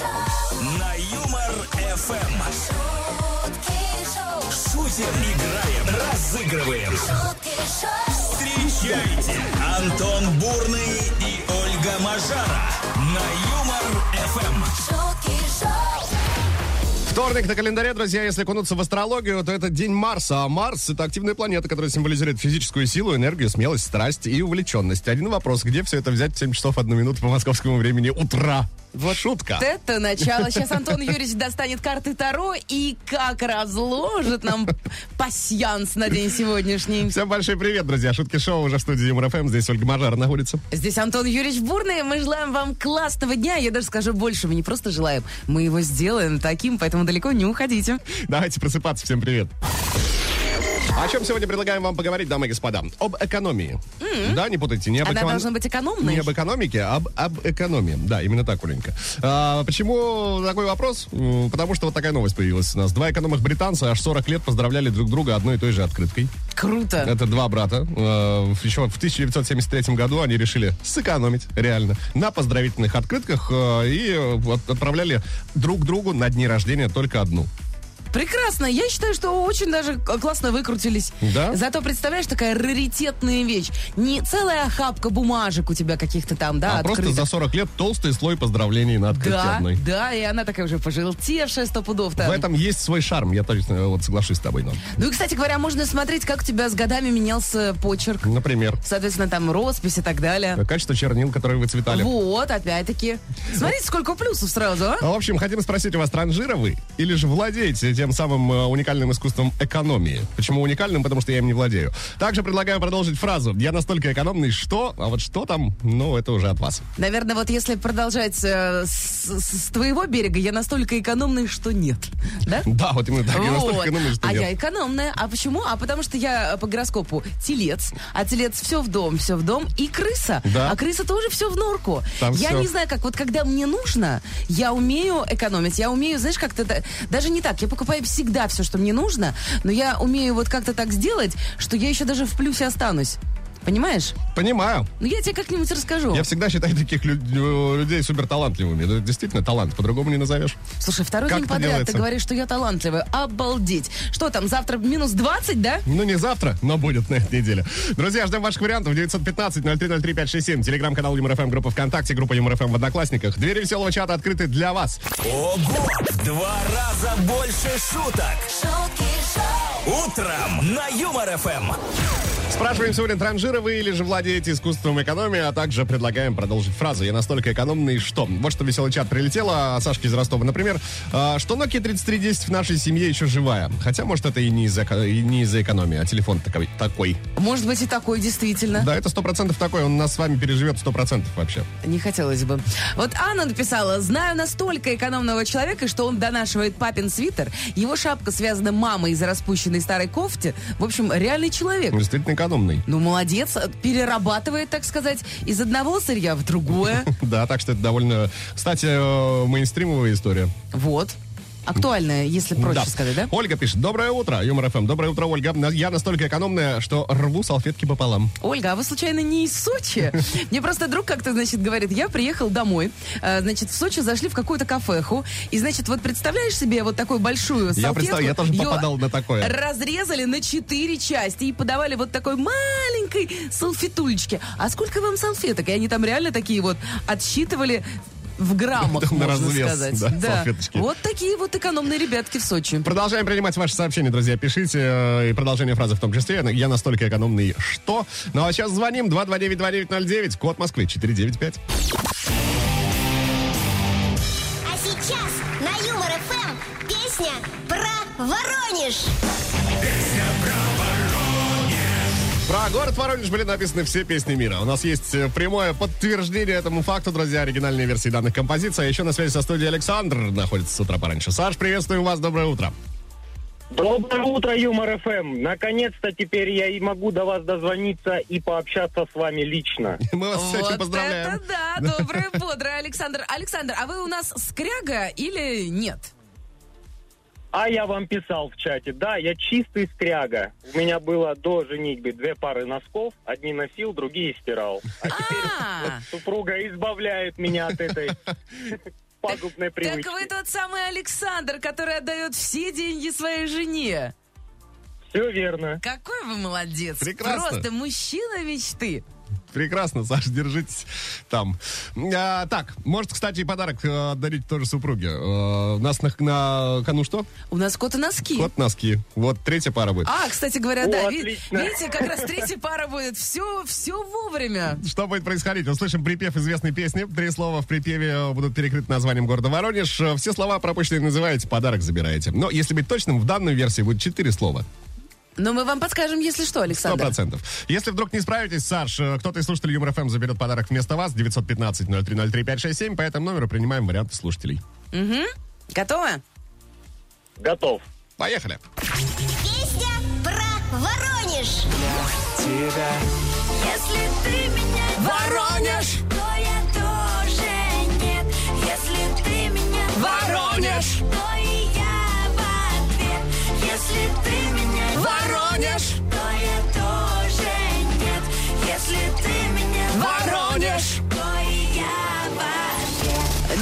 [0.00, 1.52] На Юмор
[1.96, 2.42] ФМ.
[4.48, 6.92] Шутим, играем, разыгрываем.
[8.06, 9.36] Встречайте
[9.76, 12.62] Антон Бурный и Ольга Мажара
[12.94, 14.62] на Юмор ФМ.
[17.10, 20.44] Вторник на календаре, друзья, если окунуться в астрологию, то это день Марса.
[20.44, 25.08] А Марс— это активная планета, которая символизирует физическую силу, энергию, смелость, страсть и увлеченность.
[25.08, 28.68] Один вопрос, где все это взять в 7 часов 1 минуту по московскому времени утра?
[28.98, 29.60] Вот шутка.
[29.60, 30.50] Это начало.
[30.50, 34.66] Сейчас Антон Юрьевич достанет карты Таро и как разложит нам
[35.16, 37.08] пасьянс на день сегодняшний.
[37.08, 38.12] Всем большой привет, друзья.
[38.12, 39.46] Шутки шоу уже в студии Юмор ФМ.
[39.48, 40.58] Здесь Ольга Мажара находится.
[40.72, 42.02] Здесь Антон Юрьевич Бурный.
[42.02, 43.54] Мы желаем вам классного дня.
[43.54, 44.48] Я даже скажу больше.
[44.48, 47.98] Мы не просто желаем, мы его сделаем таким, поэтому далеко не уходите.
[48.26, 49.04] Давайте просыпаться.
[49.04, 49.46] Всем привет.
[51.00, 52.82] О чем сегодня предлагаем вам поговорить, дамы и господа?
[52.98, 53.78] Об экономии.
[54.34, 54.90] Да, не путайте.
[54.90, 56.14] Не об Она экон- должна быть экономной.
[56.14, 57.94] Не об экономике, а об, об экономии.
[57.96, 58.92] Да, именно так, Оленька.
[59.22, 61.06] А, почему такой вопрос?
[61.52, 62.92] Потому что вот такая новость появилась у нас.
[62.92, 66.26] Два экономных британца аж 40 лет поздравляли друг друга одной и той же открыткой.
[66.56, 66.96] Круто.
[66.96, 67.86] Это два брата.
[68.64, 75.22] Еще в 1973 году они решили сэкономить, реально, на поздравительных открытках э, и отправляли
[75.54, 77.46] друг другу на дни рождения только одну.
[78.12, 78.66] Прекрасно.
[78.66, 81.12] Я считаю, что очень даже классно выкрутились.
[81.20, 81.54] Да?
[81.54, 83.70] Зато, представляешь, такая раритетная вещь.
[83.96, 87.14] Не целая охапка бумажек у тебя каких-то там, да, а просто открытых.
[87.14, 91.66] за 40 лет толстый слой поздравлений на открытке Да, да, и она такая уже пожелтевшая
[91.66, 92.28] сто пудов там.
[92.28, 94.62] В этом есть свой шарм, я точно э, вот соглашусь с тобой.
[94.62, 94.72] Но.
[94.96, 98.24] Ну и, кстати говоря, можно смотреть, как у тебя с годами менялся почерк.
[98.24, 100.56] Например, Соответственно, там роспись и так далее.
[100.66, 102.02] качество чернил, которые выцветали.
[102.02, 103.18] Вот, опять-таки.
[103.54, 104.96] Смотрите, сколько плюсов сразу, а?
[105.00, 108.64] А, В общем, хотим спросить у вас, транжира вы или же владеете тем самым э,
[108.66, 110.20] уникальным искусством экономии?
[110.36, 111.02] Почему уникальным?
[111.02, 111.92] Потому что я им не владею.
[112.20, 113.56] Также предлагаю продолжить фразу.
[113.58, 114.94] Я настолько экономный, что...
[114.98, 116.80] А вот что там, ну, это уже от вас.
[116.96, 121.98] Наверное, вот если продолжать э, с, с- твоего берега, я настолько экономный, что нет.
[122.46, 122.62] Да?
[122.66, 123.42] Да, вот именно так.
[123.42, 124.42] Я настолько экономный, что а нет.
[124.42, 125.12] я экономная.
[125.16, 125.62] А почему?
[125.66, 129.66] А потому что я по гороскопу телец, а телец все в дом, все в дом,
[129.76, 130.40] и крыса.
[130.54, 130.70] Да.
[130.70, 132.04] А крыса тоже все в норку.
[132.20, 132.60] Там я всё.
[132.60, 136.82] не знаю, как вот когда мне нужно, я умею экономить, я умею, знаешь, как-то да-
[137.10, 137.60] даже не так.
[137.60, 139.34] Я покупаю всегда все, что мне нужно,
[139.64, 143.18] но я умею вот как-то так сделать, что я еще даже в плюсе останусь.
[143.64, 144.14] Понимаешь?
[144.34, 144.86] Понимаю.
[145.00, 146.14] Ну, я тебе как-нибудь расскажу.
[146.14, 148.84] Я всегда считаю таких лю- людей супер талантливыми.
[148.84, 150.56] Это действительно талант, по-другому не назовешь.
[150.80, 151.92] Слушай, второй Как день подряд делается?
[151.92, 153.06] ты говоришь, что я талантливая.
[153.12, 153.90] Обалдеть.
[154.12, 155.80] Что там, завтра минус 20, да?
[155.86, 157.64] Ну, не завтра, но будет на этой неделе.
[157.96, 158.94] Друзья, ждем ваших вариантов.
[158.94, 160.62] 915-0303-567.
[160.62, 163.36] Телеграм-канал ЮморФМ, группа ВКонтакте, группа ЮморФМ в Одноклассниках.
[163.38, 165.00] Двери веселого чата открыты для вас.
[165.24, 165.56] Ого!
[166.10, 168.24] В два раза больше шуток.
[169.86, 171.72] Утром на Юмор ФМ.
[172.58, 177.04] Спрашиваем сегодня, транжиры вы или же владеете искусством экономии, а также предлагаем продолжить фразу.
[177.04, 178.26] Я настолько экономный, что...
[178.26, 180.80] Вот что веселый чат прилетело от Сашки из Ростова, например,
[181.12, 183.70] а, что Nokia 3310 в нашей семье еще живая.
[183.80, 186.68] Хотя, может, это и не из-за, и не из-за экономии, а телефон такой.
[186.80, 187.16] такой.
[187.36, 188.82] Может быть и такой, действительно.
[188.84, 191.62] Да, это сто процентов такой, он нас с вами переживет сто процентов вообще.
[191.84, 192.58] Не хотелось бы.
[192.96, 198.72] Вот Анна написала, знаю настолько экономного человека, что он донашивает папин свитер, его шапка связана
[198.72, 200.54] мамой из-за распущенной старой кофте.
[200.80, 201.96] В общем, реальный человек.
[201.96, 202.80] Действительно экономный.
[202.86, 207.04] Ну, молодец, перерабатывает, так сказать, из одного сырья в другое.
[207.22, 210.48] Да, так что это довольно, кстати, э, мейнстримовая история.
[210.72, 211.10] Вот.
[211.68, 212.86] Актуальная, если проще Да.
[212.86, 213.28] сказать, да?
[213.30, 214.86] Ольга пишет, доброе утро, Юмор ФМ.
[214.86, 215.54] Доброе утро, Ольга.
[215.70, 218.30] Я настолько экономная, что рву салфетки пополам.
[218.40, 220.10] Ольга, а вы случайно не из Сочи?
[220.50, 222.90] Мне просто друг как-то, значит, говорит, я приехал домой,
[223.20, 227.20] э, значит, в Сочи зашли в какую-то кафеху, и, значит, вот представляешь себе вот такую
[227.20, 227.94] большую салфетку?
[227.94, 229.46] представляю, я тоже попадал на такое.
[229.48, 234.40] разрезали на четыре части и подавали вот такой маленькой салфетулечке.
[234.58, 235.68] А сколько вам салфеток?
[235.68, 236.76] И они там реально такие вот
[237.06, 237.84] отсчитывали
[238.38, 239.98] в граммах, На можно развес, сказать.
[240.20, 240.78] да, салфеточки.
[240.78, 242.78] Вот такие вот экономные ребятки в Сочи.
[242.78, 244.36] Продолжаем принимать ваши сообщения, друзья.
[244.36, 246.44] Пишите э, и продолжение фразы в том числе.
[246.52, 248.06] Я настолько экономный, что...
[248.34, 251.54] Ну а сейчас звоним 229-2909, код Москвы 495.
[254.66, 255.30] А сейчас
[255.60, 257.32] на Юмор ФМ песня
[257.68, 258.96] про Воронеж.
[260.44, 260.57] Про
[262.72, 264.58] город Воронеж были написаны все песни мира.
[264.60, 268.86] У нас есть э, прямое подтверждение этому факту, друзья, оригинальные версии данных композиций.
[268.86, 271.30] А еще на связи со студией Александр находится с утра пораньше.
[271.30, 272.72] Саш, приветствуем вас, доброе утро.
[273.70, 275.42] Доброе утро, Юмор ФМ.
[275.42, 279.98] Наконец-то теперь я и могу до вас дозвониться и пообщаться с вами лично.
[280.12, 281.28] Мы вас с этим Вот поздравляем.
[281.34, 283.24] это да, доброе, бодрое, Александр.
[283.28, 285.98] Александр, а вы у нас скряга или нет?
[287.50, 290.52] А я вам писал в чате, да, я чистый скряга.
[290.74, 294.82] У меня было до женитьбы две пары носков, одни носил, другие стирал.
[295.00, 295.82] А теперь А.
[295.84, 298.10] вот супруга избавляет меня от этой
[299.22, 300.02] пагубной привычки.
[300.02, 304.14] Так вы тот самый Александр, который отдает все деньги своей жене.
[305.08, 305.80] Все верно.
[305.82, 306.98] Какой вы молодец.
[306.98, 307.48] Прекрасно.
[307.48, 309.02] Просто мужчина мечты.
[309.52, 310.86] Прекрасно, Саша, держитесь
[311.30, 311.58] там.
[312.14, 315.08] А, так, может, кстати, и подарок э, отдарить тоже супруге.
[315.08, 317.24] Э, у нас на, на кону что?
[317.50, 318.36] У нас кот и носки.
[318.36, 318.98] Кот носки.
[319.14, 320.08] Вот третья пара будет.
[320.08, 321.58] А, кстати говоря, О, да, отлично.
[321.58, 323.16] видите, как раз третья пара будет.
[323.16, 324.78] Все, все вовремя.
[324.86, 325.66] Что будет происходить?
[325.66, 327.04] Услышим припев известной песни.
[327.04, 330.00] Три слова в припеве будут перекрыты названием города Воронеж.
[330.00, 332.30] Э, Все слова пропущенные называете, подарок забираете.
[332.32, 334.64] Но, если быть точным, в данной версии будет четыре слова.
[335.38, 336.98] Но мы вам подскажем, если что, Сто Александр.
[337.04, 337.42] процентов.
[337.68, 341.14] Если вдруг не справитесь, Саш, э, кто-то из слушателей Юмор ФМ заберет подарок вместо вас.
[341.14, 342.96] 915-0303-567.
[342.96, 344.60] По этому номеру принимаем варианты слушателей.
[345.74, 346.22] Готовы?
[347.36, 347.80] Готов.
[348.16, 348.58] Поехали.
[348.76, 349.88] Песня
[350.24, 351.64] про Воронеж.
[352.48, 355.86] Если ты меня Воронеж!
[356.08, 357.50] то я тоже
[358.02, 358.26] нет.
[358.64, 360.86] Если ты меня Воронеж!
[360.98, 361.96] то и я
[362.32, 362.38] в
[362.80, 363.22] ответ.
[363.62, 365.82] Если ты меня Воронеж!
[366.10, 367.50] то я тоже
[367.98, 368.22] нет.
[368.66, 371.00] Если ты меня Воронеж!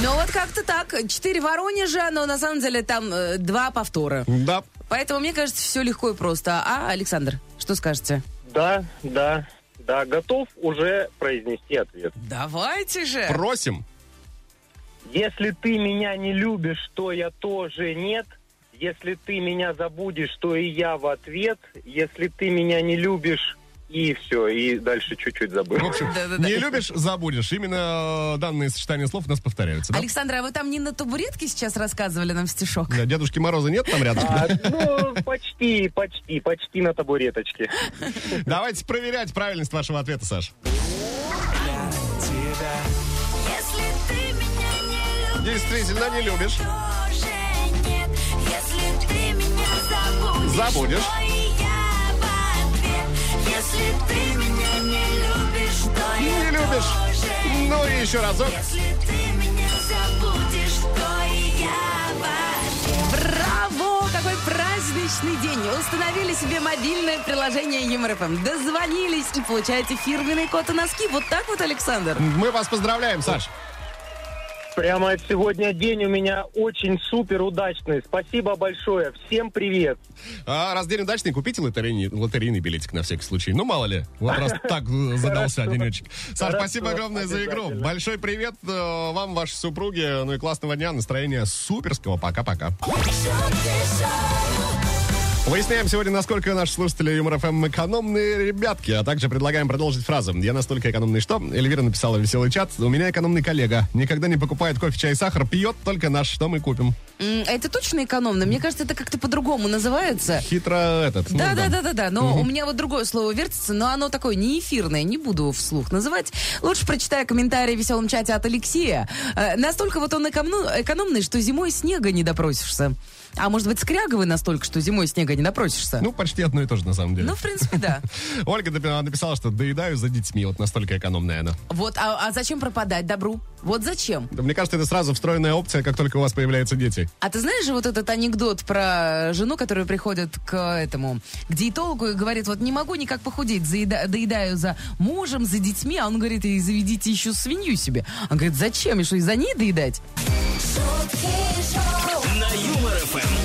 [0.03, 0.93] Ну вот как-то так.
[1.07, 4.25] Четыре Воронежа, но на самом деле там э, два повтора.
[4.27, 4.63] Да.
[4.89, 6.61] Поэтому, мне кажется, все легко и просто.
[6.65, 8.21] А, Александр, что скажете?
[8.53, 9.47] Да, да,
[9.79, 12.13] да, готов уже произнести ответ.
[12.29, 13.25] Давайте же.
[13.27, 13.85] Просим.
[15.11, 18.27] Если ты меня не любишь, то я тоже нет.
[18.79, 21.59] Если ты меня забудешь, то и я в ответ.
[21.83, 23.57] Если ты меня не любишь,
[23.89, 25.79] и все, и дальше чуть-чуть забыл.
[25.79, 27.51] В общем, не любишь, забудешь.
[27.53, 29.93] Именно э, данные сочетания слов у нас повторяются.
[29.93, 29.99] Да?
[29.99, 32.89] Александр, а вы там не на табуретке сейчас рассказывали нам стишок?
[32.89, 34.25] Да, Дедушки Мороза нет там рядом?
[34.27, 37.71] А, ну, почти, почти, почти на табуреточке.
[38.45, 40.51] Давайте проверять правильность вашего ответа, Саш.
[43.47, 46.57] Если ты меня не любишь, Действительно не любишь.
[54.35, 56.83] Меня не любишь, то Не я любишь.
[56.83, 57.27] тоже
[57.69, 58.49] Ну и еще разок.
[58.49, 61.67] Если ты меня забудешь, то и я
[62.15, 62.23] в
[63.11, 63.37] ответ.
[63.69, 64.09] Браво!
[64.11, 65.59] Какой праздничный день!
[65.79, 71.07] Установили себе мобильное приложение Юмор ФМ, дозвонились и получаете фирменный кот и носки.
[71.11, 72.17] Вот так вот, Александр?
[72.19, 73.47] Мы вас поздравляем, Саш.
[74.77, 78.03] Прямо сегодня день у меня очень супер удачный.
[78.05, 79.11] Спасибо большое.
[79.25, 79.97] Всем привет.
[80.45, 83.53] А раз день удачный, купите лотерейный, лотерейный билетик на всякий случай.
[83.53, 84.03] Ну, мало ли.
[84.19, 86.05] Вот раз так задался денечек.
[86.35, 87.71] Саш, спасибо огромное за игру.
[87.71, 90.21] Большой привет э, вам, вашей супруге.
[90.23, 92.17] Ну и классного дня, настроения суперского.
[92.17, 92.69] Пока-пока.
[95.47, 100.35] Выясняем сегодня, насколько наши слушатели Юмор ФМ экономные ребятки, а также предлагаем продолжить фразу.
[100.35, 101.37] Я настолько экономный, что...
[101.37, 102.71] Эльвира написала в веселый чат.
[102.79, 103.87] У меня экономный коллега.
[103.93, 106.93] Никогда не покупает кофе, чай, сахар, пьет только наш, что мы купим.
[107.19, 108.45] А Это точно экономно?
[108.45, 110.41] Мне кажется, это как-то по-другому называется.
[110.41, 111.31] Хитро этот.
[111.31, 112.11] Да, да, да, да, да.
[112.11, 115.93] Но у меня вот другое слово вертится, но оно такое не эфирное, не буду вслух
[115.93, 116.33] называть.
[116.61, 119.07] Лучше прочитаю комментарий в веселом чате от Алексея.
[119.37, 122.95] Э, настолько вот он экономный, что зимой снега не допросишься.
[123.37, 125.99] А может быть, скряговый настолько, что зимой снега не допросишься?
[126.01, 127.27] Ну, почти одно и то же, на самом деле.
[127.27, 128.01] Ну, в принципе, да.
[128.45, 130.45] Ольга напи- написала, что доедаю за детьми.
[130.45, 131.51] Вот настолько экономная она.
[131.69, 133.39] Вот, а, а зачем пропадать добру?
[133.61, 134.27] Вот зачем?
[134.31, 137.09] Да, Мне кажется, это сразу встроенная опция, как только у вас появляются дети.
[137.19, 141.19] А ты знаешь же вот этот анекдот про жену, которая приходит к этому,
[141.49, 145.97] к диетологу и говорит, вот не могу никак похудеть, заеда- доедаю за мужем, за детьми,
[145.97, 148.05] а он говорит, и заведите еще свинью себе.
[148.29, 150.01] Он говорит, зачем, и что, из-за ней доедать?
[152.39, 153.36] На Юмор ФМ.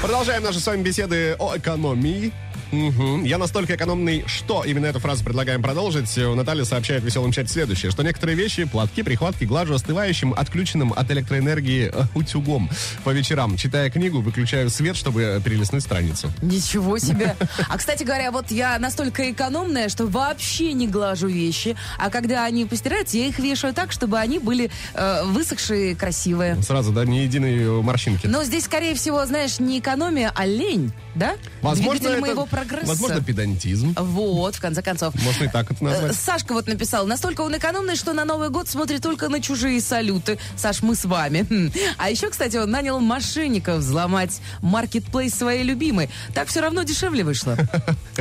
[0.00, 2.32] Продолжаем наши с вами беседы о экономии.
[2.72, 3.24] Мгм.
[3.24, 6.16] Я настолько экономный, что именно эту фразу предлагаем продолжить.
[6.16, 11.10] Наталья сообщает в веселом чате следующее, что некоторые вещи, платки, прихватки, глажу остывающим, отключенным от
[11.10, 12.70] электроэнергии э, утюгом
[13.04, 13.56] по вечерам.
[13.56, 16.30] Читая книгу, выключаю свет, чтобы перелистнуть страницу.
[16.42, 17.36] Ничего себе.
[17.68, 22.64] А, кстати говоря, вот я настолько экономная, что вообще не глажу вещи, а когда они
[22.64, 26.60] постираются, я их вешаю так, чтобы они были э, высохшие, красивые.
[26.62, 28.26] Сразу, да, ни единой э, морщинки.
[28.26, 31.34] Но здесь, скорее всего, знаешь, не экономия, а лень, да?
[31.74, 32.86] Двигатель это- моего прогресса.
[32.88, 33.94] возможно, педантизм.
[33.96, 35.14] Вот, в конце концов.
[35.22, 36.16] Можно и так это Э, назвать.
[36.16, 40.38] Сашка вот написал, настолько он экономный, что на Новый год смотрит только на чужие салюты.
[40.56, 41.46] Саш, мы с вами.
[41.50, 41.72] Хм.
[41.98, 46.08] А еще, кстати, он нанял мошенников взломать маркетплейс своей любимой.
[46.34, 47.56] Так все равно дешевле вышло.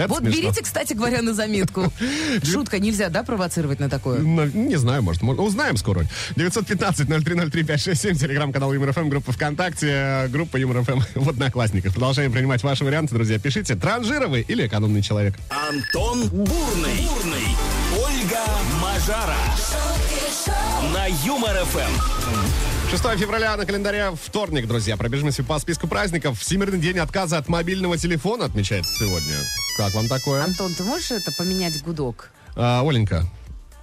[0.08, 1.92] Вот берите, кстати говоря, на заметку.
[2.44, 4.20] Шутка, нельзя, да, провоцировать на такое?
[4.20, 6.06] Ну, Не знаю, может, узнаем скоро.
[6.36, 11.94] 915-0303-567, телеграм-канал Юмор ФМ, группа ВКонтакте, группа Юмор ФМ в Одноклассниках.
[11.94, 13.40] Продолжаем принимать ваши варианты, друзья.
[13.40, 13.76] Пишите,
[14.30, 15.36] транжировый или экономный человек.
[15.50, 17.08] Антон Бурный.
[17.08, 17.48] Бурный.
[17.98, 18.40] Ольга
[18.82, 19.36] Мажара.
[20.94, 22.90] На Юмор ФМ.
[22.92, 24.98] 6 февраля на календаре вторник, друзья.
[24.98, 26.40] Пробежимся по списку праздников.
[26.40, 29.36] Всемирный день отказа от мобильного телефона отмечается сегодня.
[29.78, 30.44] Как вам такое?
[30.44, 32.32] Антон, ты можешь это поменять гудок?
[32.56, 33.26] А, Оленька,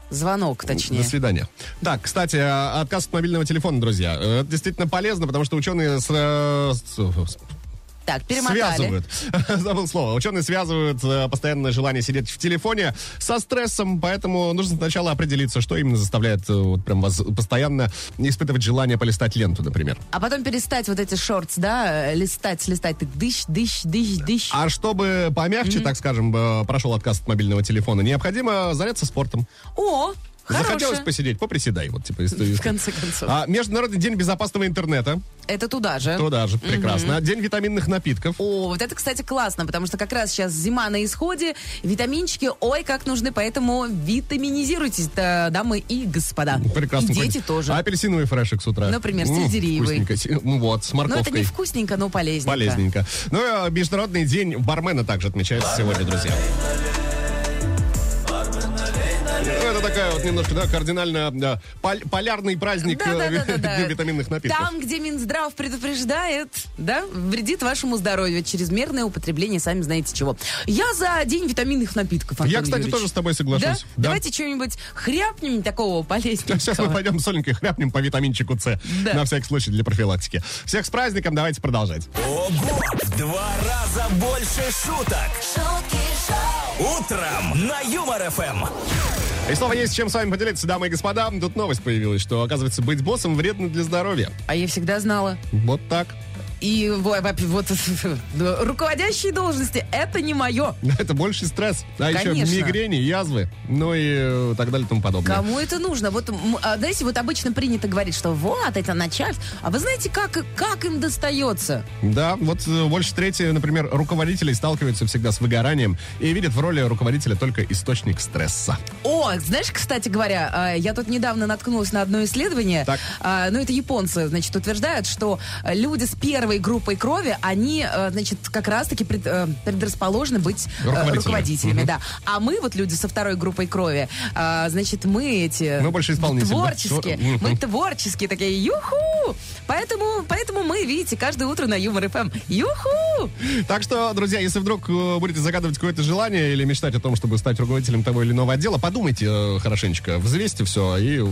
[0.08, 0.98] Звонок, точнее.
[0.98, 1.48] До свидания.
[1.82, 4.16] Так, кстати, а, отказ от мобильного телефона, друзья.
[4.20, 7.36] э, Это действительно полезно, потому что ученые с- э, с-
[8.06, 8.58] Так, перемотали.
[8.58, 9.04] связывают.
[9.48, 10.14] Забыл слово.
[10.14, 15.76] Ученые связывают э, постоянное желание сидеть в телефоне со стрессом, поэтому нужно сначала определиться, что
[15.76, 19.98] именно заставляет э, вот прям вас постоянно испытывать желание полистать ленту, например.
[20.12, 22.98] А потом перестать вот эти шортс, да, э, листать, листать.
[22.98, 24.50] Ты дыщ, дыщ, дыщ, дыщ.
[24.52, 29.48] А чтобы помягче, так скажем, прошел отказ от мобильного телефона, необходимо заняться спортом.
[29.76, 30.12] О,
[30.48, 31.04] Захотелось хорошее.
[31.04, 31.88] посидеть, поприседай.
[31.88, 33.28] Вот, типа, В конце концов.
[33.30, 35.20] А, Международный день безопасного интернета.
[35.48, 36.16] Это туда же.
[36.16, 37.20] Туда же, прекрасно.
[37.20, 38.36] День витаминных напитков.
[38.38, 42.82] О, вот это, кстати, классно, потому что как раз сейчас зима на исходе, витаминчики, ой,
[42.82, 46.60] как нужны, поэтому витаминизируйтесь, да, дамы и господа.
[46.74, 47.12] Прекрасно.
[47.12, 47.72] И дети тоже.
[47.74, 48.88] Апельсиновый фрешик с утра.
[48.88, 50.04] Например, сельдереевый.
[50.04, 50.40] вкусненько.
[50.44, 51.40] Ну Вот, с Но это морковкой.
[51.40, 52.50] не вкусненько, но полезненько.
[52.50, 53.06] Полезненько.
[53.30, 56.32] Ну а, Международный день бармена также отмечается сегодня, друзья.
[59.66, 63.56] Это такая вот немножко, да, кардинально да, пол- полярный праздник Да, да, э, да, да,
[63.58, 63.76] да.
[63.76, 64.58] Дня витаминных напитков.
[64.58, 70.37] Там, где Минздрав предупреждает, да, вредит вашему здоровью чрезмерное употребление, сами знаете чего.
[70.66, 72.94] Я за день витаминных напитков, Антон Я, кстати, Юрьевич.
[72.94, 73.85] тоже с тобой соглашусь.
[73.96, 74.04] Да.
[74.04, 76.61] Давайте что-нибудь хряпнем такого полезненького.
[76.61, 78.78] Сейчас мы пойдем с Оленькой хряпнем по витаминчику С.
[79.04, 79.14] Да.
[79.14, 80.42] На всякий случай для профилактики.
[80.64, 82.08] Всех с праздником, давайте продолжать.
[82.25, 82.50] Ого!
[83.02, 85.30] В два раза больше шуток.
[85.42, 89.25] шутки шоу, Утром на Юмор ФМ.
[89.48, 91.30] И снова есть чем с вами поделиться, дамы и господа.
[91.40, 94.28] Тут новость появилась, что, оказывается, быть боссом вредно для здоровья.
[94.48, 95.38] А я всегда знала.
[95.52, 96.08] Вот так.
[96.60, 97.66] И во- во- вот,
[98.62, 100.75] руководящие должности это не мое.
[100.98, 101.84] Это больше стресс.
[101.98, 102.54] А еще Конечно.
[102.54, 105.34] мигрени, язвы, ну и э, так далее и тому подобное.
[105.36, 106.10] Кому это нужно?
[106.10, 106.30] Вот,
[106.62, 109.42] а, знаете, вот обычно принято говорить, что вот, это начальство.
[109.62, 111.84] А вы знаете, как, как им достается?
[112.02, 116.80] Да, вот э, больше трети, например, руководителей сталкиваются всегда с выгоранием и видят в роли
[116.80, 118.78] руководителя только источник стресса.
[119.04, 122.84] О, знаешь, кстати говоря, а, я тут недавно наткнулась на одно исследование.
[122.84, 123.00] Так.
[123.20, 126.14] А, Ну, это японцы, значит, утверждают, что люди с
[126.46, 131.16] первой группой крови, они, э, значит, как раз-таки э, предрасположены быть э, Руководителями.
[131.16, 131.86] руководителями, Мгм.
[131.86, 132.00] да.
[132.24, 134.08] А мы, вот люди со второй группой крови,
[134.68, 135.80] значит, мы эти...
[135.82, 136.54] Мы больше исполнители, да?
[136.54, 137.16] Творческие.
[137.16, 139.34] Твор- Мы творческие такие, юху!
[139.66, 142.30] Поэтому, поэтому мы, видите, каждое утро на Юмор ФМ.
[142.48, 143.28] Юху!
[143.66, 144.86] Так что, друзья, если вдруг
[145.18, 148.78] будете загадывать какое-то желание или мечтать о том, чтобы стать руководителем того или иного отдела,
[148.78, 149.26] подумайте
[149.60, 151.24] хорошенечко, взвесьте все и...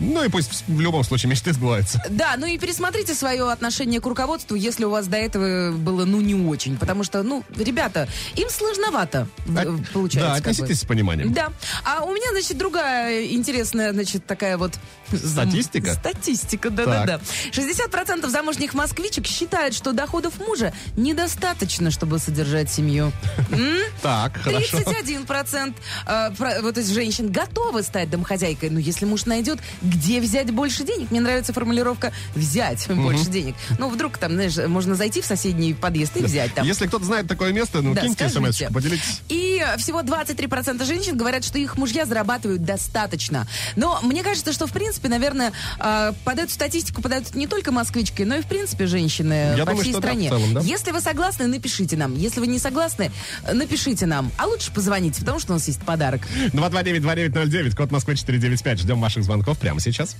[0.00, 2.02] Ну и пусть в любом случае мечты сбываются.
[2.10, 6.20] Да, ну и пересмотрите свое отношение к руководству, если у вас до этого было, ну,
[6.20, 6.76] не очень.
[6.76, 10.30] Потому что, ну, ребята, им сложновато А- получается.
[10.30, 11.32] Да, отнеситесь с пониманием.
[11.32, 11.48] Да.
[11.84, 14.74] А у меня, значит, другая интересная, значит, такая вот...
[15.12, 15.94] Статистика?
[15.94, 17.20] Статистика, да-да-да.
[17.52, 23.12] 60% замужних москвичек считают, что доходов мужа недостаточно, чтобы содержать семью.
[24.02, 24.78] Так, хорошо.
[24.78, 25.74] 31%
[26.06, 28.70] э, вот из женщин готовы стать домохозяйкой.
[28.70, 31.10] Но если муж найдет, где взять больше денег?
[31.10, 33.54] Мне нравится формулировка «взять больше денег».
[33.78, 36.66] Ну, вдруг там, знаешь, можно зайти в соседний подъезд и взять там.
[36.66, 39.22] Если кто-то знает такое место, ну Да, киньте смс поделитесь.
[39.28, 43.46] И всего 23% женщин говорят, что их мужья зарабатывают достаточно.
[43.76, 48.22] Но мне кажется, что, в принципе, наверное, э, под эту статистику подают не только москвички,
[48.22, 50.28] но и, в принципе, женщины Я по думаю, всей да, стране.
[50.28, 50.60] в целом, да.
[50.60, 52.14] Если вы согласны, напишите нам.
[52.16, 53.10] Если вы не согласны,
[53.52, 54.30] напишите нам.
[54.38, 56.22] А лучше позвоните, потому что у нас есть подарок.
[56.52, 58.80] 229-2909, код Москвы 495.
[58.80, 60.16] Ждем ваших звонков прямо сейчас.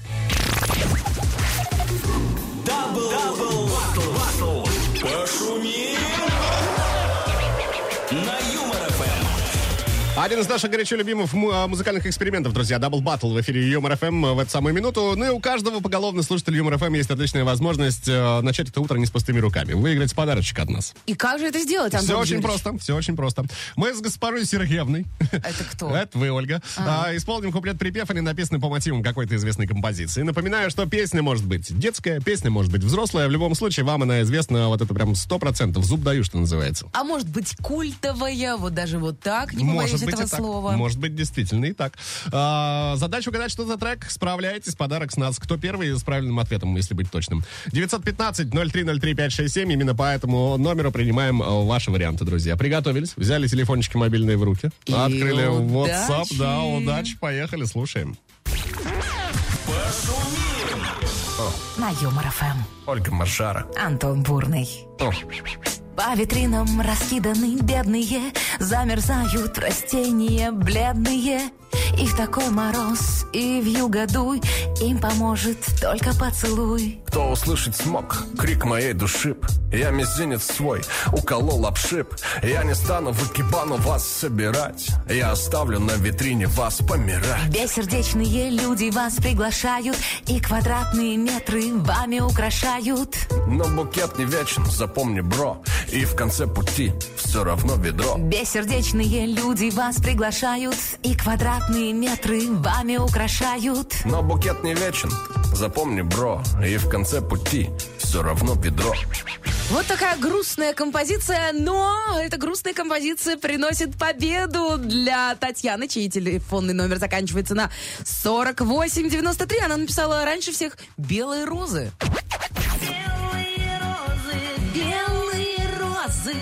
[10.16, 12.78] Один из наших горячо любимых а, музыкальных экспериментов, друзья.
[12.78, 15.12] Double Battle в эфире Юмор FM в эту самую минуту.
[15.14, 18.96] Ну и у каждого поголовно слушателя Юмор FM есть отличная возможность э, начать это утро
[18.96, 19.75] не с пустыми руками.
[19.75, 20.94] Выиграть подарочек от нас.
[21.04, 22.62] И как же это сделать, Антон Все очень Юрьевич?
[22.62, 23.44] просто, все очень просто.
[23.76, 25.04] Мы с госпожой Сергеевной.
[25.32, 25.90] Это кто?
[25.94, 26.62] Это вы, Ольга.
[26.78, 30.23] а, исполним куплет-припев, они написаны по мотивам какой-то известной композиции.
[30.23, 33.28] Напоминаю, что песня может быть детская, песня может быть взрослая.
[33.28, 35.85] В любом случае, вам она известна, вот это прям сто процентов.
[35.85, 36.87] Зуб даю, что называется.
[36.94, 40.40] А может быть культовая, вот даже вот так, не побоюсь быть этого и так.
[40.40, 40.72] слова.
[40.72, 41.94] Может быть, действительно и так.
[42.32, 44.10] А, задача угадать, что за трек.
[44.10, 44.75] Справляйтесь.
[44.75, 45.38] Подарок с нас.
[45.38, 47.44] Кто первый с правильным ответом, если быть точным.
[47.72, 49.72] 915-0303-567.
[49.72, 52.56] Именно по этому номеру принимаем а, ваши варианты, друзья.
[52.56, 53.12] Приготовились.
[53.16, 54.70] Взяли телефончики мобильные в руки.
[54.86, 55.92] И открыли удачи.
[55.92, 56.38] WhatsApp.
[56.38, 57.18] Да, удачи.
[57.18, 58.16] Поехали, слушаем.
[61.76, 62.58] На Юмор ФМ.
[62.86, 63.66] Ольга Маршара.
[63.76, 64.68] Антон Бурный.
[64.98, 65.10] О,
[65.96, 71.40] По витринам раскиданы бедные, замерзают растения бледные.
[71.99, 74.43] И в такой мороз, и в югодуй.
[74.81, 77.00] Им поможет только поцелуй.
[77.07, 79.37] Кто услышит смог, крик моей души.
[79.73, 84.88] Я мизинец свой уколол обшип Я не стану в экибану вас собирать.
[85.09, 87.49] Я оставлю на витрине вас помирать.
[87.49, 93.16] Бессердечные люди вас приглашают И квадратные метры вами украшают.
[93.49, 95.62] Но букет не вечен, запомни, бро.
[95.93, 98.16] И в конце пути все равно ведро.
[98.19, 105.11] Бессердечные люди вас приглашают И квадратные метры вами украшают Но букет не вечен,
[105.52, 108.95] запомни, бро И в конце пути все равно ведро
[109.71, 116.99] Вот такая грустная композиция, но эта грустная композиция приносит победу для Татьяны, чей телефонный номер
[116.99, 117.71] заканчивается на
[118.04, 119.59] 4893.
[119.64, 121.90] Она написала раньше всех «Белые розы».
[122.80, 124.38] Белые розы,
[124.75, 126.37] белые розы,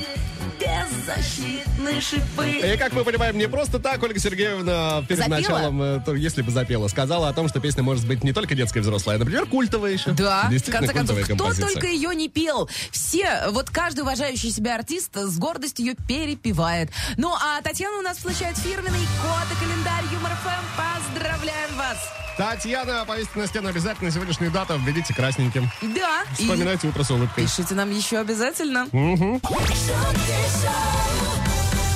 [0.90, 2.48] беззащитные шипы.
[2.48, 5.36] И как мы понимаем, не просто так Ольга Сергеевна перед Запела?
[5.36, 8.80] началом, э, если бы запела, сказала о том, что песня может быть не только детская
[8.80, 10.12] и взрослая, а, например, культовая еще.
[10.12, 11.72] Да, в конце концов, кто композиция.
[11.72, 12.68] только ее не пел.
[12.90, 16.90] Все, вот каждый уважающий себя артист с гордостью ее перепевает.
[17.16, 21.14] Ну, а Татьяна у нас получает фирменный код и календарь Юмор ФМ.
[21.14, 21.98] Поздравляем вас!
[22.36, 25.70] Татьяна, повесьте на стену обязательно сегодняшнюю дату, введите красненьким.
[25.82, 27.44] Да, и Вспоминайте утро с улыбкой.
[27.44, 28.86] пишите нам еще обязательно.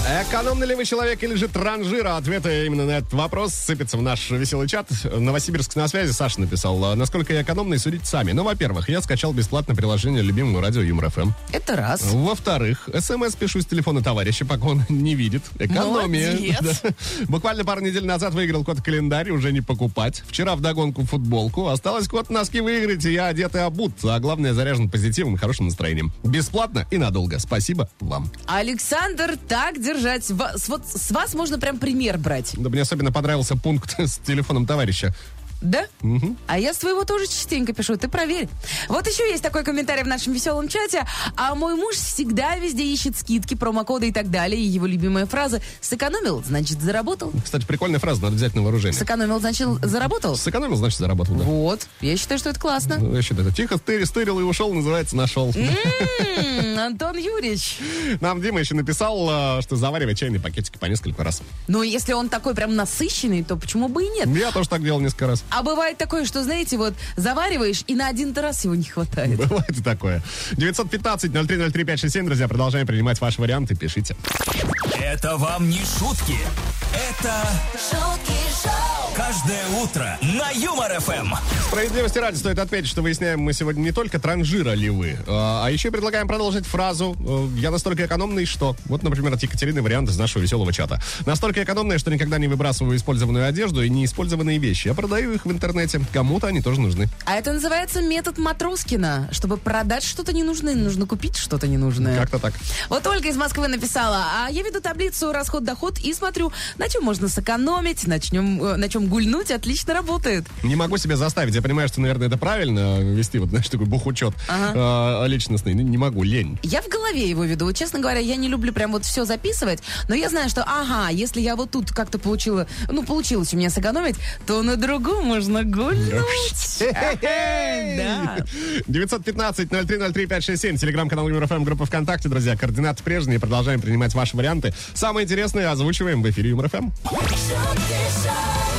[0.08, 2.16] Экономный ли вы человек или же транжира?
[2.16, 4.88] Ответы именно на этот вопрос сыпятся в наш веселый чат.
[5.04, 6.12] Новосибирск на связи.
[6.12, 6.96] Саша написал.
[6.96, 8.32] Насколько я экономный, судите сами.
[8.32, 11.32] Ну, во-первых, я скачал бесплатно приложение любимого радио Юмор ФМ.
[11.52, 12.04] Это раз.
[12.04, 15.42] Во-вторых, смс пишу с телефона товарища, пока он не видит.
[15.58, 16.32] Экономия.
[16.32, 16.80] Молодец.
[16.82, 16.90] Да.
[17.26, 20.22] Буквально пару недель назад выиграл код календарь, уже не покупать.
[20.26, 21.68] Вчера в догонку футболку.
[21.68, 23.92] Осталось код носки выиграть, и я одет и обут.
[24.04, 26.14] А главное, заряжен позитивом и хорошим настроением.
[26.24, 27.38] Бесплатно и надолго.
[27.38, 28.30] Спасибо вам.
[28.46, 30.30] Александр, так держать.
[30.30, 32.54] Вас- Вот с вас можно прям пример брать.
[32.56, 35.14] Да мне особенно понравился пункт с телефоном товарища.
[35.60, 35.86] Да?
[36.46, 38.48] А я своего тоже частенько пишу, ты проверь.
[38.88, 41.04] Вот еще есть такой комментарий в нашем веселом чате.
[41.36, 44.60] А мой муж всегда везде ищет скидки, промокоды и так далее.
[44.60, 47.32] И его любимая фраза «сэкономил, значит, заработал».
[47.44, 48.98] Кстати, прикольная фраза, надо взять на вооружение.
[48.98, 50.36] Сэкономил, значит, заработал.
[50.36, 51.44] Сэкономил, значит, заработал, да.
[51.44, 51.86] Вот.
[52.00, 52.98] Я считаю, что это классно.
[52.98, 55.52] Ну, Я считаю, это тихо стырил, стырил и ушел, называется, нашел.
[55.54, 57.78] М, Антон Юрьевич.
[58.20, 61.42] Нам Дима еще написал, а, что заваривай чайные пакетики по несколько раз.
[61.66, 64.28] Ну, если он такой прям насыщенный, то почему бы и нет?
[64.28, 65.44] Я тоже так делал несколько раз.
[65.50, 69.36] А бывает такое, что, знаете, вот завариваешь, и на один раз его не хватает.
[69.36, 70.22] Бывает и такое.
[70.52, 74.16] 915-0303-567, друзья, продолжаем принимать ваши варианты, пишите.
[75.00, 76.36] Это вам не шутки.
[76.92, 78.87] Это шутки шоу,
[79.18, 81.34] каждое утро на Юмор ФМ.
[81.66, 85.70] Справедливости ради стоит отметить, что выясняем мы сегодня не только транжира ли вы, а а
[85.70, 90.16] еще предлагаем продолжить фразу э, «Я настолько экономный, что...» Вот, например, от Екатерины вариант из
[90.16, 91.02] нашего веселого чата.
[91.26, 94.86] «Настолько экономный, что никогда не выбрасываю использованную одежду и неиспользованные вещи.
[94.86, 96.00] Я продаю их в интернете.
[96.12, 97.08] Кому-то они тоже нужны».
[97.24, 99.28] А это называется метод Матроскина.
[99.32, 102.16] Чтобы продать что-то ненужное, нужно купить что-то ненужное.
[102.16, 102.54] Как-то так.
[102.88, 107.28] Вот Ольга из Москвы написала, а я веду таблицу расход-доход и смотрю, на чем можно
[107.28, 110.46] сэкономить, начнем, э, на чем гульнуть, отлично работает.
[110.62, 111.54] Не могу себя заставить.
[111.54, 115.74] Я понимаю, что, наверное, это правильно вести, вот, знаешь, такой бухучет э, личностный.
[115.74, 116.58] Ну, Не могу, лень.
[116.62, 117.72] Я в голове его веду.
[117.72, 121.40] Честно говоря, я не люблю прям вот все записывать, но я знаю, что, ага, если
[121.40, 124.16] я вот тут как-то получила, ну, получилось у меня сэкономить,
[124.46, 126.82] то на другом можно гульнуть.
[127.20, 128.44] Да.
[128.88, 132.56] 915-0303-567, телеграм-канал ЮморФМ, группа ВКонтакте, друзья.
[132.56, 134.74] Координаты прежние, продолжаем принимать ваши варианты.
[134.94, 136.90] Самые интересные озвучиваем в эфире ЮморФМ.
[137.04, 138.77] А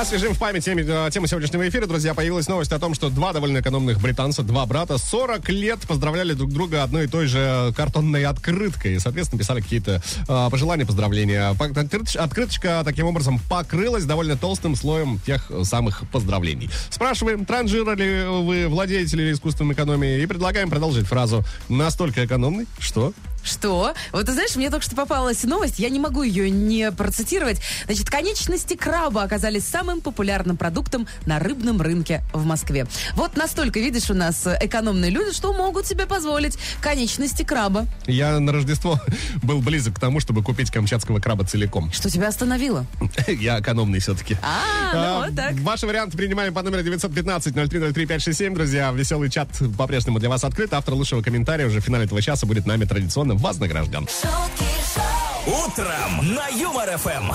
[0.00, 2.14] освежим в память теми- э, тему сегодняшнего эфира, друзья.
[2.14, 6.50] Появилась новость о том, что два довольно экономных британца, два брата, 40 лет поздравляли друг
[6.52, 8.98] друга одной и той же картонной открыткой.
[9.00, 11.54] Соответственно, писали какие-то э, пожелания, поздравления.
[11.54, 16.70] По- открыточ- Открыточка таким образом покрылась довольно толстым слоем тех э, самых поздравлений.
[16.90, 23.12] Спрашиваем, транжира ли вы, владеете ли искусством экономии, и предлагаем продолжить фразу «настолько экономный, что...»
[23.42, 23.94] Что?
[24.12, 27.60] Вот ты знаешь, мне только что попалась новость, я не могу ее не процитировать.
[27.86, 32.86] Значит, конечности краба оказались самым популярным продуктом на рыбном рынке в Москве.
[33.14, 37.86] Вот настолько, видишь, у нас экономные люди, что могут себе позволить конечности краба.
[38.06, 39.00] Я на Рождество
[39.42, 41.92] был близок к тому, чтобы купить камчатского краба целиком.
[41.92, 42.86] Что тебя остановило?
[43.26, 44.36] Я экономный все-таки.
[44.42, 45.54] А, ну вот так.
[45.60, 48.92] Ваши варианты принимаем по номеру 915-0303-567, друзья.
[48.92, 50.72] Веселый чат по-прежнему для вас открыт.
[50.72, 54.06] Автор лучшего комментария уже в финале этого часа будет нами традиционно вознагражден.
[54.08, 57.32] шутки шоу, Утром на Юмор ФМ.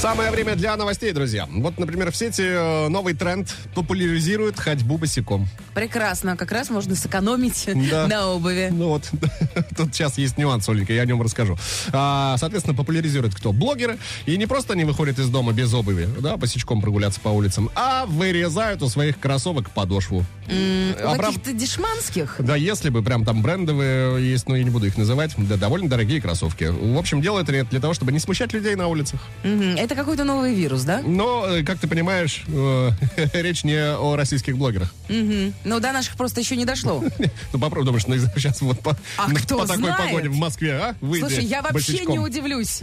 [0.00, 1.46] Самое время для новостей, друзья.
[1.50, 5.46] Вот, например, в сети э, новый тренд популяризирует ходьбу босиком.
[5.74, 6.36] Прекрасно.
[6.36, 8.06] Как раз можно сэкономить Да.
[8.08, 8.68] на обуви.
[8.72, 9.08] Ну вот,
[9.76, 11.56] тут сейчас есть нюанс, Оленька, я о нем расскажу.
[11.92, 13.52] А, соответственно, популяризирует кто?
[13.52, 13.98] Блогеры.
[14.26, 18.06] И не просто они выходят из дома без обуви, да, босичком прогуляться по улицам, а
[18.06, 20.24] вырезают у своих кроссовок подошву.
[20.48, 22.36] У А прав- каких-то дешманских.
[22.40, 25.88] Да, если бы прям там брендовые есть, но я не буду их называть, да, довольно
[25.88, 26.64] дорогие кроссовки.
[26.64, 29.20] В общем, делают это для того, чтобы не смущать людей на улицах.
[29.42, 31.00] Это какой-то новый вирус, да?
[31.04, 32.90] Но, э, как ты понимаешь, э,
[33.32, 34.92] речь не о российских блогерах.
[35.08, 37.02] Ну, до наших просто еще не дошло.
[37.52, 40.10] Ну, попробуй, думаешь, ну, сейчас вот по, А ну, кто по такой знает?
[40.10, 40.94] погоде в Москве, а?
[41.00, 42.12] Выйди Слушай, я вообще босичком.
[42.12, 42.80] не удивлюсь.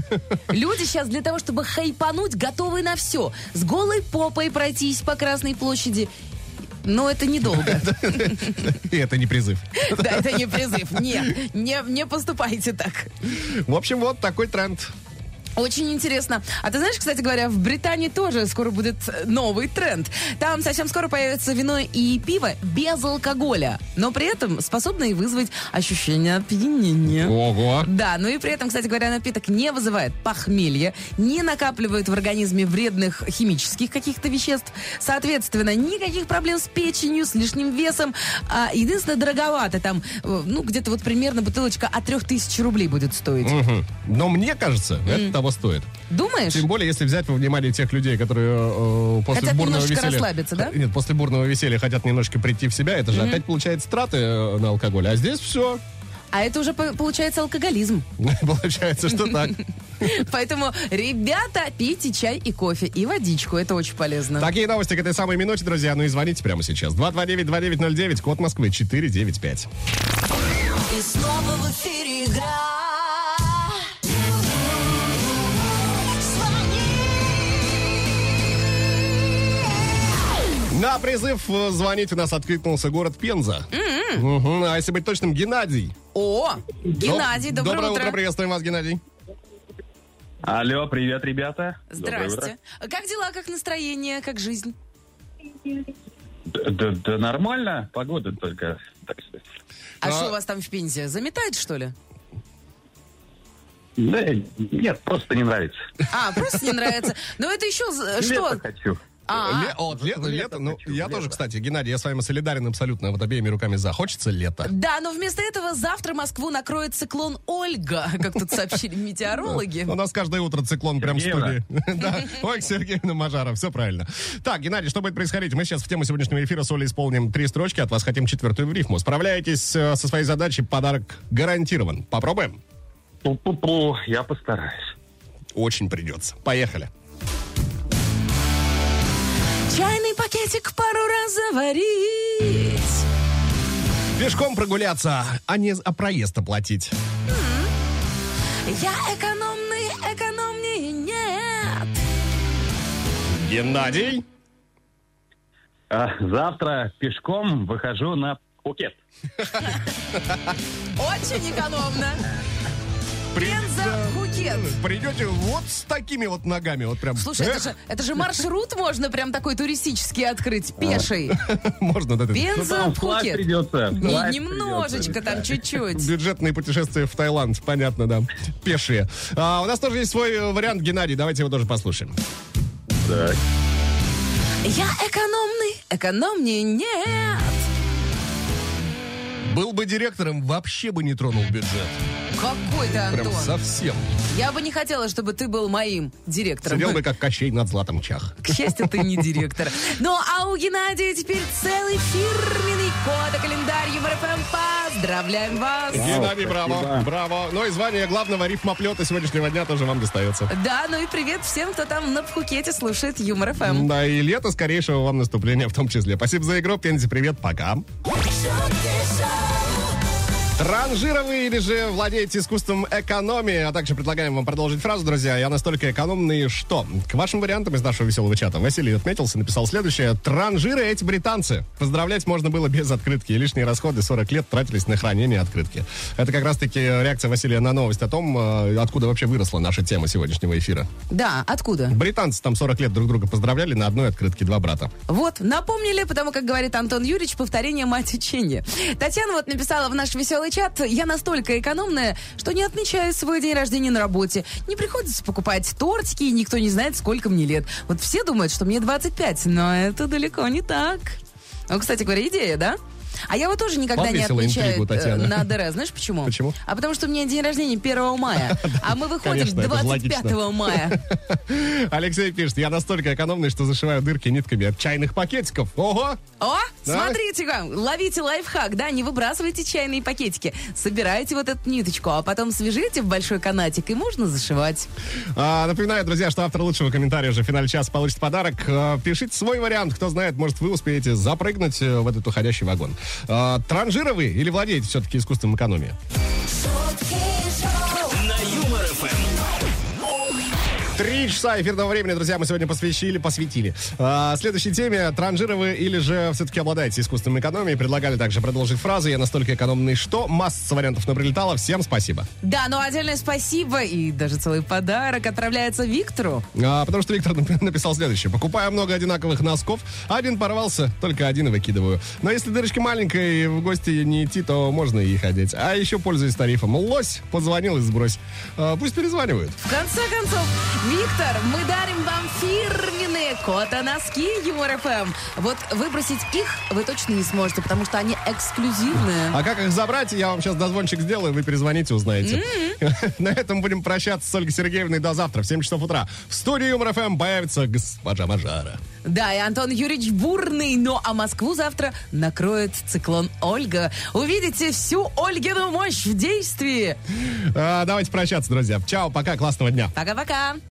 [0.49, 3.31] Люди сейчас для того, чтобы хайпануть, готовы на все.
[3.53, 6.09] С голой попой пройтись по Красной площади.
[6.83, 7.79] Но это недолго.
[8.91, 9.59] И это не призыв.
[9.97, 10.91] Да, это не призыв.
[10.99, 13.07] Нет, не, поступайте так.
[13.67, 14.89] В общем, вот такой тренд.
[15.55, 16.41] Очень интересно.
[16.63, 20.09] А ты знаешь, кстати говоря, в Британии тоже скоро будет новый тренд.
[20.39, 26.38] Там совсем скоро появится вино и пиво без алкоголя, но при этом способные вызвать ощущение
[26.38, 27.27] опьянения.
[27.27, 27.83] Ого.
[27.88, 32.65] Да, ну и при этом, кстати говоря, напиток не вызывает похмелья, не накапливает в организме
[32.65, 34.71] вредных химических каких-то веществ.
[34.99, 38.13] Соответственно, никаких проблем с печенью, с лишним весом.
[38.49, 39.79] А, единственное, дороговато.
[39.79, 43.49] Там, э, ну, где-то вот примерно бутылочка от 3000 рублей будет стоить.
[43.51, 43.85] Мгм.
[44.07, 45.83] Но мне кажется, это того стоит.
[46.09, 46.53] Думаешь?
[46.53, 50.12] Тем более, если взять во внимание тех людей, которые э, после Хотят бурного немножечко веселья...
[50.19, 50.65] расслабиться, да?
[50.65, 52.97] Х- Нет, после бурного веселья хотят немножко прийти в себя.
[52.97, 55.07] Это же опять получается траты э, на алкоголь.
[55.07, 55.79] А здесь все.
[56.31, 58.03] А это уже по- получается алкоголизм.
[58.41, 59.49] Получается, что так.
[60.31, 63.57] Поэтому, ребята, пейте чай и кофе, и водичку.
[63.57, 64.39] Это очень полезно.
[64.39, 65.95] Такие новости к этой самой минуте, друзья.
[65.95, 66.93] Ну и звоните прямо сейчас.
[66.93, 69.67] 229-2909, код Москвы 495.
[70.95, 72.68] И снова в эфире игра.
[80.79, 83.65] На призыв э, звонить у нас откликнулся город Пенза.
[84.17, 84.63] Мгм.
[84.63, 85.93] А если быть точным, Геннадий.
[86.13, 88.11] О, Геннадий, Доб- доброе, утро.
[88.11, 88.99] приветствуем вас, Геннадий.
[90.41, 91.77] Алло, привет, ребята.
[91.91, 92.57] Доброе Здрасте.
[92.79, 94.73] Как дела, как настроение, как жизнь?
[95.43, 95.93] утро.
[96.45, 98.77] Да, да- да нормально, погода только.
[99.05, 99.45] так сказать.
[100.01, 101.07] А А- что у вас там в Пензе?
[101.07, 101.89] Заметает, что ли?
[103.97, 104.21] Да,
[104.57, 105.77] нет, просто не нравится.
[106.13, 107.15] А, просто не нравится.
[107.37, 108.19] Но это еще что?
[108.21, 108.97] Лето хочу.
[109.29, 112.65] А, Ле- вот, лето лето, ну, хочу, я тоже, кстати, Геннадий, я с вами солидарен
[112.67, 113.91] абсолютно, вот обеими руками за.
[113.93, 114.65] Хочется лето.
[114.69, 119.83] да, но вместо этого завтра Москву накроет циклон Ольга, как тут сообщили метеорологи.
[119.87, 121.63] У нас каждое утро циклон прям в студии.
[122.43, 124.07] Ой, Сергеевна Мажара, все правильно.
[124.43, 125.53] Так, Геннадий, что будет происходить?
[125.53, 128.67] Мы сейчас в тему сегодняшнего эфира с Олей исполним три строчки, от вас хотим четвертую
[128.67, 128.97] в рифму.
[128.99, 132.03] Справляетесь э, со своей задачей, подарок гарантирован.
[132.03, 132.61] Попробуем?
[133.23, 134.73] Пу-пу-пу, я постараюсь.
[135.53, 136.35] Очень придется.
[136.43, 136.89] Поехали.
[140.19, 142.79] Пакетик пару раз заварить.
[144.19, 146.91] Пешком прогуляться, а не а проезд оплатить.
[148.82, 151.88] Я экономный, экономнее нет.
[153.49, 154.25] Геннадий?
[155.89, 158.93] А, завтра пешком выхожу на Пукет.
[160.99, 162.13] Очень экономно.
[163.39, 164.58] Пенза, Пхукет.
[164.84, 167.15] Придете вот с такими вот ногами, вот прям.
[167.15, 171.32] Слушай, это же, это же маршрут можно прям такой туристический открыть, пеший.
[171.80, 172.25] Можно, да.
[172.25, 172.93] Пенза,
[173.34, 173.89] придется.
[173.91, 176.08] Не- вплавь немножечко там, чуть-чуть.
[176.08, 178.21] Бюджетные путешествия в Таиланд, понятно, да.
[178.63, 179.08] Пешие.
[179.36, 181.15] А, у нас тоже есть свой э, вариант, Геннадий.
[181.15, 182.13] Давайте его тоже послушаем.
[183.08, 183.36] Так.
[184.65, 187.39] Я экономный, экономнее нет.
[189.56, 191.88] Был бы директором, вообще бы не тронул бюджет.
[192.41, 193.34] Какой ты, Прям Антон.
[193.34, 193.95] совсем.
[194.38, 196.78] Я бы не хотела, чтобы ты был моим директором.
[196.78, 198.34] Сидел бы как Кощей над златом чах.
[198.41, 199.67] К счастью, ты не директор.
[199.99, 204.39] Ну, а у Геннадия теперь целый фирменный код, календарь ЮМРФМ.
[204.93, 205.93] Поздравляем вас!
[205.93, 207.02] Геннадий, браво, спасибо.
[207.04, 207.45] браво.
[207.52, 210.49] Ну и звание главного рифмоплета сегодняшнего дня тоже вам достается.
[210.63, 213.88] Да, ну и привет всем, кто там на Пхукете слушает Юмор ФМ.
[213.88, 216.15] Да, и лето скорейшего вам наступления в том числе.
[216.15, 217.75] Спасибо за игру, Пензи, привет, пока.
[220.60, 225.38] Транжировые или же владеете искусством экономии, а также предлагаем вам продолжить фразу, друзья.
[225.38, 226.86] Я настолько экономный, что...
[227.10, 230.15] К вашим вариантам из нашего веселого чата Василий отметился, написал следующее.
[230.22, 231.63] Транжиры эти британцы.
[231.80, 233.32] Поздравлять можно было без открытки.
[233.32, 235.86] И лишние расходы 40 лет тратились на хранение открытки.
[236.17, 240.10] Это как раз-таки реакция Василия на новость о том, э, откуда вообще выросла наша тема
[240.10, 240.86] сегодняшнего эфира.
[241.10, 241.88] Да, откуда?
[241.88, 244.91] Британцы там 40 лет друг друга поздравляли на одной открытке два брата.
[245.08, 248.65] Вот, напомнили, потому как говорит Антон Юрьевич, повторение мать учения.
[249.00, 250.79] Татьяна вот написала в наш веселый чат.
[250.81, 254.45] Я настолько экономная, что не отмечаю свой день рождения на работе.
[254.67, 257.65] Не приходится покупать тортики, и никто не знает, сколько мне лет.
[257.88, 260.99] Вот все думают, что мне 25, но это далеко не так.
[261.69, 262.77] Ну, кстати говоря, идея, да?
[263.28, 265.24] А я вот тоже никогда не отмечаю интригу, Татьяна.
[265.24, 265.72] э, на ДР.
[265.72, 266.26] Знаешь почему?
[266.26, 266.54] Почему?
[266.65, 268.58] А потому что у меня день рождения 1 мая.
[268.84, 270.52] А мы выходим Конечно, это же 25 логично.
[270.52, 271.04] мая.
[271.91, 275.69] Алексей пишет, я настолько экономный, что зашиваю дырки нитками от чайных пакетиков.
[275.76, 276.17] Ого!
[276.39, 277.04] О, Да?
[277.06, 280.54] смотрите-ка, ловите лайфхак, да, не выбрасывайте чайные пакетики.
[280.76, 284.88] Собирайте вот эту ниточку, а потом свяжите в большой канатик, и можно зашивать.
[285.36, 288.56] А, напоминаю, друзья, что автор лучшего комментария уже в финале часа получит подарок.
[288.67, 289.93] А, пишите свой вариант.
[289.93, 292.95] Кто знает, может, вы успеете запрыгнуть э, в этот уходящий вагон.
[293.27, 295.93] А, транжиры вы или владеете все-таки искусством экономии?
[300.99, 303.73] Три часа эфирного времени, друзья, мы сегодня посвятили, посвятили.
[303.97, 307.75] А, следующей теме, транжиры вы или же все-таки обладаете искусством экономии.
[307.75, 311.55] Предлагали также продолжить фразу «Я настолько экономный, что...» Масса вариантов нам прилетало.
[311.55, 312.27] Всем спасибо.
[312.41, 316.43] Да, ну отдельное спасибо и даже целый подарок отправляется Виктору.
[316.62, 318.29] А, потому что Виктор нап- написал следующее.
[318.29, 322.01] Покупаю много одинаковых носков, один порвался, только один и выкидываю.
[322.21, 325.53] Но если дырочка маленькая и в гости не идти, то можно их одеть.
[325.53, 326.75] А еще пользуюсь тарифом.
[326.75, 328.19] Лось, позвонил и сбрось.
[328.57, 329.49] А, пусть перезванивают.
[329.63, 330.45] В конце концов,
[330.89, 335.12] Виктор, мы дарим вам фирменные кота-носки Юмор ФМ.
[335.36, 339.30] Вот выбросить их вы точно не сможете, потому что они эксклюзивные.
[339.32, 342.43] А как их забрать, я вам сейчас дозвончик сделаю, вы перезвоните, узнаете.
[343.19, 346.08] На этом будем прощаться с Ольгой Сергеевной до завтра в 7 часов утра.
[346.28, 348.80] В студии Юмор ФМ появится госпожа Мажара.
[349.04, 353.91] Да, и Антон Юрьевич Бурный, ну а Москву завтра накроет циклон Ольга.
[354.13, 356.97] Увидите всю Ольгину мощь в действии.
[357.56, 358.82] А, давайте прощаться, друзья.
[358.86, 359.89] Чао, пока, классного дня.
[359.95, 360.56] Пока-пока.